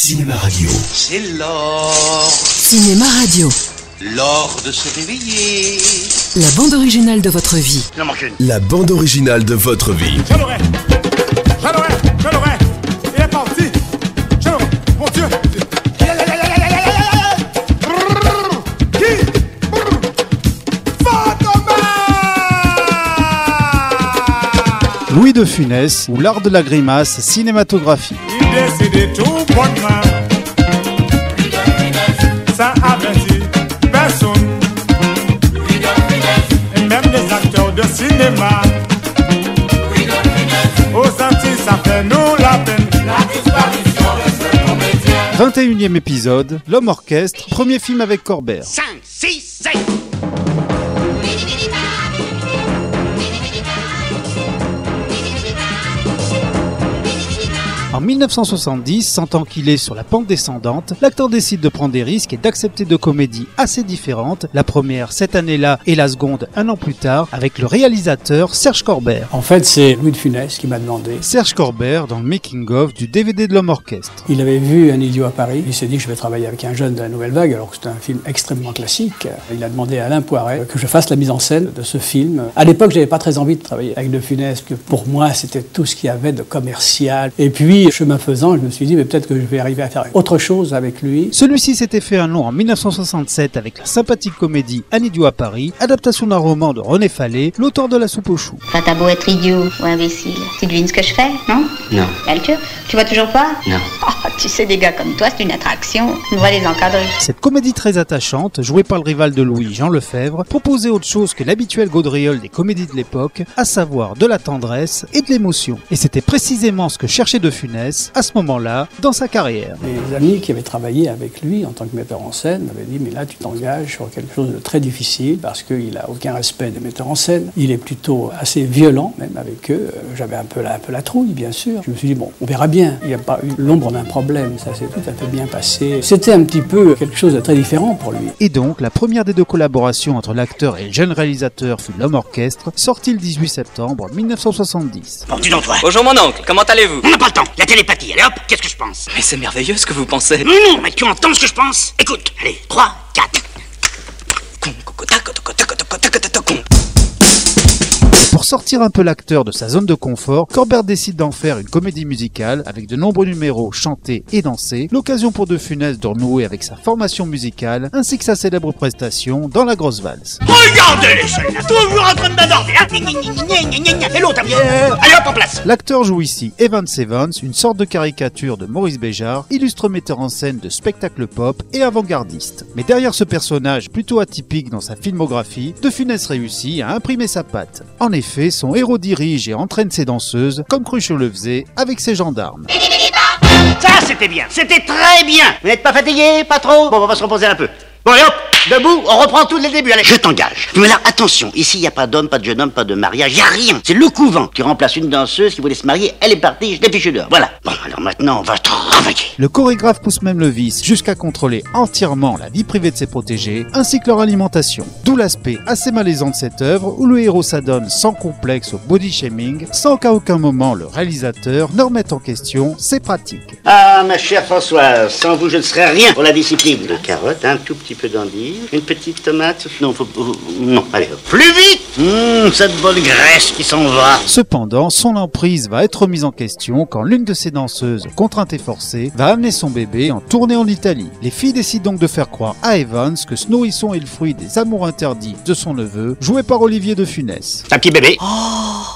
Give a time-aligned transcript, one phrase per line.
[0.00, 0.70] Cinéma Radio.
[0.94, 1.92] C'est l'or,
[2.32, 3.48] Cinéma Radio,
[4.14, 5.80] l'or de se réveiller.
[6.36, 7.84] la bande originale de votre vie.
[7.96, 8.46] Il en manque une.
[8.46, 10.20] La bande originale de votre vie.
[10.30, 10.56] Je l'aurai
[11.60, 11.88] Je l'aurai
[12.20, 12.50] Je l'aurai
[13.16, 13.64] Il est parti
[14.40, 14.64] Je l'aurai
[15.00, 15.24] Mon Dieu
[25.58, 28.16] Funès ou l'art de la grimace cinématographique.
[36.88, 38.62] Même les acteurs de cinéma
[40.94, 42.86] Aux Antilles ça fait nous la peine
[45.36, 48.62] 21e épisode, L'homme orchestre, premier film avec Corbert.
[48.62, 49.72] 5, 6, 7.
[57.98, 62.32] En 1970, sentant qu'il est sur la pente descendante, l'acteur décide de prendre des risques
[62.32, 66.76] et d'accepter deux comédies assez différentes, la première cette année-là et la seconde un an
[66.76, 69.26] plus tard, avec le réalisateur Serge Corbert.
[69.32, 71.16] En fait, c'est Louis de Funès qui m'a demandé.
[71.22, 74.12] Serge Corbert dans le making-of du DVD de l'homme orchestre.
[74.28, 75.64] Il avait vu Un idiot à Paris.
[75.66, 77.68] Il s'est dit que je vais travailler avec un jeune de la Nouvelle Vague, alors
[77.68, 79.26] que c'est un film extrêmement classique.
[79.52, 81.98] Il a demandé à Alain Poiret que je fasse la mise en scène de ce
[81.98, 82.44] film.
[82.54, 85.62] À l'époque, j'avais pas très envie de travailler avec de Funès, que pour moi, c'était
[85.62, 87.32] tout ce qu'il y avait de commercial.
[87.40, 89.88] Et puis, chemin faisant, je me suis dit, mais peut-être que je vais arriver à
[89.88, 91.28] faire autre chose avec lui.
[91.32, 95.72] Celui-ci s'était fait un nom en 1967 avec la sympathique comédie Un idiot à Paris,
[95.80, 98.58] adaptation d'un roman de René Fallet, l'auteur de La soupe aux choux.
[98.68, 100.34] Enfin, t'as beau être idiot ou imbécile.
[100.58, 101.64] Tu devines ce que je fais, non?
[101.92, 102.06] Non.
[102.26, 102.56] Calcul
[102.88, 103.48] Tu vois toujours pas?
[103.66, 103.78] Non.
[104.06, 106.14] Ah, tu sais, des gars comme toi, c'est une attraction.
[106.32, 107.04] On va les encadrer.
[107.20, 111.34] Cette comédie très attachante, jouée par le rival de Louis, Jean Lefebvre, proposait autre chose
[111.34, 115.78] que l'habituel gaudriole des comédies de l'époque, à savoir de la tendresse et de l'émotion.
[115.90, 117.77] Et c'était précisément ce que cherchait De Funès
[118.14, 119.76] à ce moment-là dans sa carrière.
[120.10, 122.98] Les amis qui avaient travaillé avec lui en tant que metteur en scène m'avaient dit
[123.00, 126.70] mais là tu t'engages sur quelque chose de très difficile parce qu'il n'a aucun respect
[126.70, 127.50] des metteurs en scène.
[127.56, 129.90] Il est plutôt assez violent même avec eux.
[129.94, 131.80] Euh, J'avais un peu la, un peu la trouille bien sûr.
[131.84, 132.98] Je me suis dit bon on verra bien.
[133.02, 134.56] Il n'y a pas eu l'ombre d'un problème.
[134.58, 136.00] Ça s'est tout à fait bien passé.
[136.02, 138.28] C'était un petit peu quelque chose de très différent pour lui.
[138.40, 142.14] Et donc, la première des deux collaborations entre l'acteur et le jeune réalisateur fut L'homme
[142.14, 145.26] orchestre, sorti le 18 septembre 1970.
[145.28, 145.74] Bon, dis donc, toi?
[145.82, 147.00] Bonjour mon oncle, comment allez-vous?
[147.04, 147.44] On n'a pas le temps.
[147.68, 148.14] Télépathie.
[148.14, 149.08] Allez hop, qu'est-ce que je pense?
[149.14, 150.42] Mais c'est merveilleux ce que vous pensez.
[150.42, 151.94] Non, non, mais tu entends ce que je pense?
[151.98, 152.32] Écoute.
[152.40, 153.37] Allez, 3, 4.
[158.48, 162.06] Sortir un peu l'acteur de sa zone de confort, Corbert décide d'en faire une comédie
[162.06, 166.62] musicale avec de nombreux numéros chantés et dansés, l'occasion pour De Funès de renouer avec
[166.62, 170.38] sa formation musicale ainsi que sa célèbre prestation dans La Grosse Valse.
[170.40, 171.26] Regardez.
[171.68, 172.38] Toujours en train de.
[175.66, 180.28] L'acteur joue ici Evans Evans, une sorte de caricature de Maurice Béjart, illustre metteur en
[180.28, 182.64] scène de spectacle pop et avant-gardiste.
[182.74, 187.44] Mais derrière ce personnage plutôt atypique dans sa filmographie, De Funès réussit à imprimer sa
[187.44, 187.82] patte.
[188.00, 192.14] En effet, son héros dirige et entraîne ses danseuses, comme Cruchot le faisait avec ses
[192.14, 192.66] gendarmes.
[193.80, 194.46] Ça, c'était bien.
[194.48, 195.44] C'était très bien.
[195.62, 196.90] Vous n'êtes pas fatigué Pas trop?
[196.90, 197.68] Bon, on va se reposer un peu.
[198.04, 198.34] Bon, allez hop,
[198.70, 199.92] debout, on reprend tout dès le début.
[199.92, 200.68] Allez, je t'engage.
[200.76, 202.94] Mais là, attention, ici, il n'y a pas d'homme, pas de jeune homme, pas de
[202.94, 203.80] mariage, il n'y a rien.
[203.84, 204.48] C'est le couvent.
[204.54, 207.28] Tu remplaces une danseuse qui voulait se marier, elle est partie, je l'ai fichue dehors.
[207.30, 207.50] Voilà.
[207.64, 209.16] Bon, alors maintenant, on va travailler.
[209.38, 213.66] Le chorégraphe pousse même le vice jusqu'à contrôler entièrement la vie privée de ses protégés
[213.72, 214.84] ainsi que leur alimentation.
[215.04, 219.12] D'où l'aspect assez malaisant de cette œuvre où le héros s'adonne sans complexe au body
[219.12, 223.54] shaming sans qu'à aucun moment le réalisateur ne remette en question ses pratiques.
[223.64, 226.78] Ah, ma chère Françoise, sans vous, je ne serais rien pour la discipline.
[226.86, 229.66] Deux carottes, un tout petit peu d'endive, une petite tomate.
[229.80, 231.20] Non, faut, faut- non, allez, hop.
[231.28, 234.18] plus vite Hum, cette bonne graisse qui s'en va.
[234.26, 238.58] Cependant, son emprise va être mise en question quand l'une de ses danseuses, contrainte et
[238.58, 241.08] forcée, va amener son bébé en tournée en Italie.
[241.22, 244.34] Les filles décident donc de faire croire à Evans que ce nourrisson est le fruit
[244.34, 247.64] des amours interdits de son neveu, joué par Olivier de Funès.
[247.68, 248.16] Ta petit bébé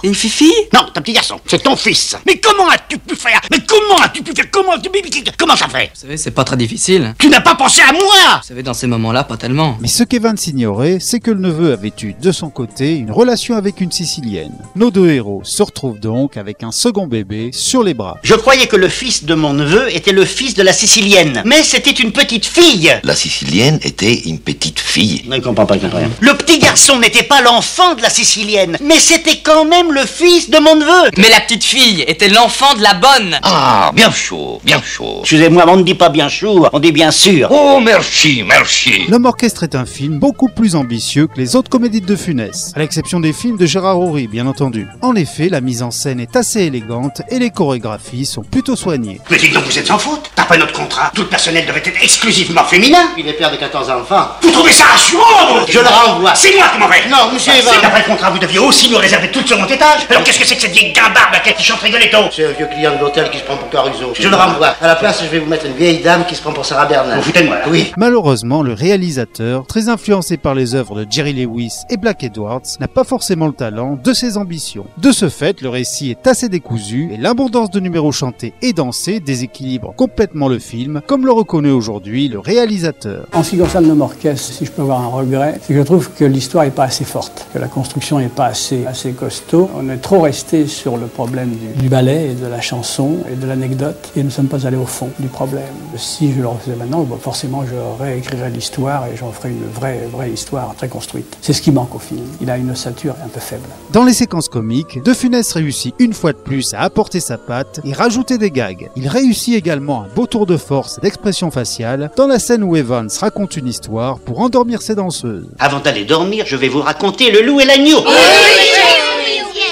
[0.04, 2.16] Une fifi Non, ta petit garçon, c'est ton fils.
[2.26, 3.40] Mais comment as-tu pu faire?
[3.50, 4.50] Mais comment as-tu pu faire?
[4.50, 4.90] Comment tu
[5.38, 5.90] Comment ça fait?
[5.94, 7.14] Vous savez, c'est pas très difficile.
[7.18, 8.02] Tu n'as pas pensé à moi
[8.40, 9.36] Vous savez, dans ces moments-là, pas
[9.80, 13.56] Mais ce qu'Evans ignorait, c'est que le neveu avait eu de son côté une relation
[13.56, 14.52] avec une Sicilienne.
[14.76, 18.18] Nos deux héros se retrouvent donc avec un second bébé sur les bras.
[18.22, 21.42] Je croyais que le fils de mon neveu était le fils de la Sicilienne.
[21.44, 22.92] Mais c'était une petite fille.
[23.02, 25.24] La Sicilienne était une petite fille.
[25.26, 26.10] Non, il comprend pas, il comprend rien.
[26.20, 30.50] Le petit garçon n'était pas l'enfant de la Sicilienne, mais c'était quand même le fils
[30.50, 31.10] de mon neveu.
[31.16, 33.38] Mais la petite fille était l'enfant de la bonne.
[33.42, 35.18] Ah, bien chaud, bien chaud.
[35.20, 37.48] Excusez-moi, on ne dit pas bien sûr, on dit bien sûr.
[37.50, 39.02] Oh, merci, merci.
[39.08, 42.80] L'homme orchestre est un film beaucoup plus ambitieux que les autres comédies de Funès, à
[42.80, 44.86] l'exception des films de Gérard Horry, bien entendu.
[45.00, 49.22] En effet, la mise en scène est assez élégante et les chorégraphies sont plutôt soignées.
[49.30, 50.31] Mais dis donc, vous êtes sans faute.
[50.42, 53.10] D'après notre contrat, tout le personnel devait être exclusivement féminin.
[53.16, 54.26] Il est père de 14 enfants.
[54.42, 56.34] Vous trouvez ça rassurant Je le renvoie.
[56.34, 57.72] C'est moi qui m'en vais Non, monsieur Ah, Evan.
[57.76, 60.00] c'est D'après le contrat, vous deviez aussi nous réserver tout le second étage.
[60.10, 62.66] Alors qu'est-ce que c'est que cette vieille guimbarde là qui chante Rigoletto C'est un vieux
[62.66, 64.14] client de l'hôtel qui se prend pour Caruso.
[64.18, 64.74] Je le renvoie.
[64.80, 66.86] À la place, je vais vous mettre une vieille dame qui se prend pour Sarah
[66.86, 67.18] Bernard.
[67.18, 67.92] Vous foutez de moi là Oui.
[67.96, 72.88] Malheureusement, le réalisateur, très influencé par les œuvres de Jerry Lewis et Black Edwards, n'a
[72.88, 74.86] pas forcément le talent de ses ambitions.
[74.98, 79.20] De ce fait, le récit est assez décousu et l'abondance de numéros chantés et dansés
[79.20, 83.26] déséquilibre complètement le film, comme le reconnaît aujourd'hui le réalisateur.
[83.32, 85.84] En ce qui concerne l'homme orchestre, si je peux avoir un regret, c'est que je
[85.84, 89.70] trouve que l'histoire n'est pas assez forte, que la construction n'est pas assez, assez costaud.
[89.76, 93.36] On est trop resté sur le problème du, du ballet et de la chanson et
[93.36, 95.64] de l'anecdote et nous ne sommes pas allés au fond du problème.
[95.96, 100.30] Si je le refaisais maintenant, forcément je réécrirais l'histoire et j'en ferais une vraie, vraie
[100.30, 101.36] histoire très construite.
[101.40, 102.22] C'est ce qui manque au film.
[102.40, 103.68] Il a une ossature un peu faible.
[103.92, 107.80] Dans les séquences comiques, De Funès réussit une fois de plus à apporter sa patte
[107.84, 108.90] et rajouter des gags.
[108.96, 113.08] Il réussit également un beau tour de force d'expression faciale dans la scène où Evans
[113.20, 115.48] raconte une histoire pour endormir ses danseuses.
[115.58, 118.00] Avant d'aller dormir, je vais vous raconter le loup et l'agneau.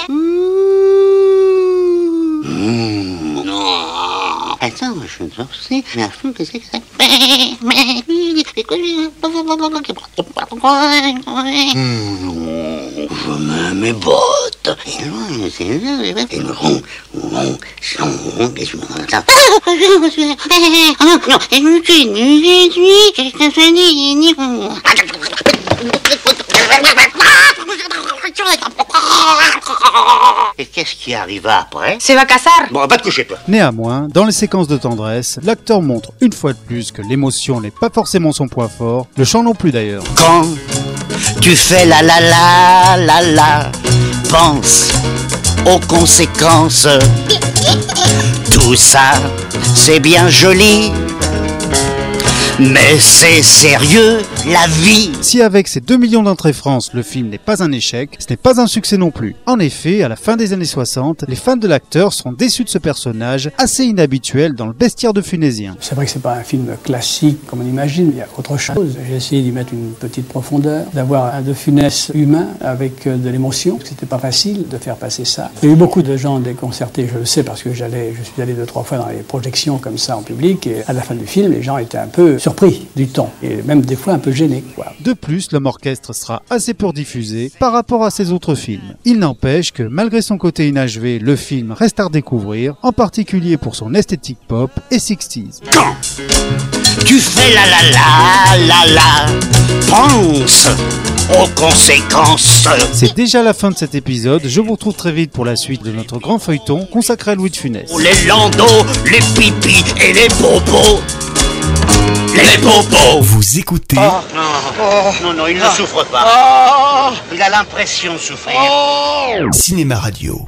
[0.09, 0.71] Mmh.
[4.63, 6.07] Attends, je ne sais, mais
[6.37, 6.81] qu'est-ce que c'est
[11.75, 14.50] Mmh, Je mets mes bottes.
[14.85, 16.81] Et c'est le rond,
[17.13, 17.57] rond,
[18.37, 18.83] rond, je me
[30.71, 31.97] qu'est-ce qui arriva après?
[31.99, 32.25] Se va.
[32.71, 33.37] Bon, va te coucher, toi.
[33.47, 37.71] Néanmoins, dans les séquences de tendresse, l'acteur montre une fois de plus que l'émotion n'est
[37.71, 40.03] pas forcément son point fort, le chant non plus d'ailleurs.
[40.15, 40.45] Quand
[41.41, 43.71] tu fais la la la la la,
[44.31, 44.87] pense
[45.65, 46.87] aux conséquences.
[48.51, 49.11] Tout ça,
[49.75, 50.93] c'est bien joli,
[52.59, 55.11] mais c'est sérieux la vie.
[55.21, 58.37] Si avec ses 2 millions d'entrées France, le film n'est pas un échec, ce n'est
[58.37, 59.35] pas un succès non plus.
[59.45, 62.69] En effet, à la fin des années 60, les fans de l'acteur seront déçus de
[62.69, 65.75] ce personnage assez inhabituel dans le bestiaire de Funésien.
[65.79, 68.57] C'est vrai que c'est pas un film classique comme on imagine, il y a autre
[68.57, 68.97] chose.
[69.07, 73.29] J'ai essayé d'y mettre une petite profondeur, d'avoir un de funès humain avec euh, de
[73.29, 73.77] l'émotion.
[73.83, 75.51] C'était pas facile de faire passer ça.
[75.61, 78.23] Il y a eu beaucoup de gens déconcertés, je le sais parce que j'allais, je
[78.23, 81.01] suis allé deux trois fois dans les projections comme ça en public et à la
[81.01, 84.13] fin du film, les gens étaient un peu surpris du ton et même des fois
[84.13, 84.63] un peu gênés.
[84.75, 84.93] Quoi.
[85.01, 88.95] De plus, l'homme orchestre sera assez peu diffusé par rapport à ses autres films.
[89.05, 93.75] Il n'empêche que malgré son côté inachevé, le film reste à redécouvrir, en particulier pour
[93.75, 95.59] son esthétique pop et 60s.
[95.71, 95.95] Quand
[97.05, 99.25] tu fais la la la la la,
[99.89, 100.67] pense
[101.29, 102.67] aux conséquences.
[102.93, 105.83] C'est déjà la fin de cet épisode, je vous retrouve très vite pour la suite
[105.83, 107.89] de notre grand feuilleton consacré à Louis de Funès.
[107.97, 111.01] Les landaux, les pipis et les bobos.
[112.33, 113.21] Les bobos.
[113.21, 114.21] Vous écoutez Non,
[115.23, 117.13] non, non, il ne souffre pas.
[117.33, 118.55] Il a l'impression de souffrir.
[119.51, 120.47] Cinéma Radio.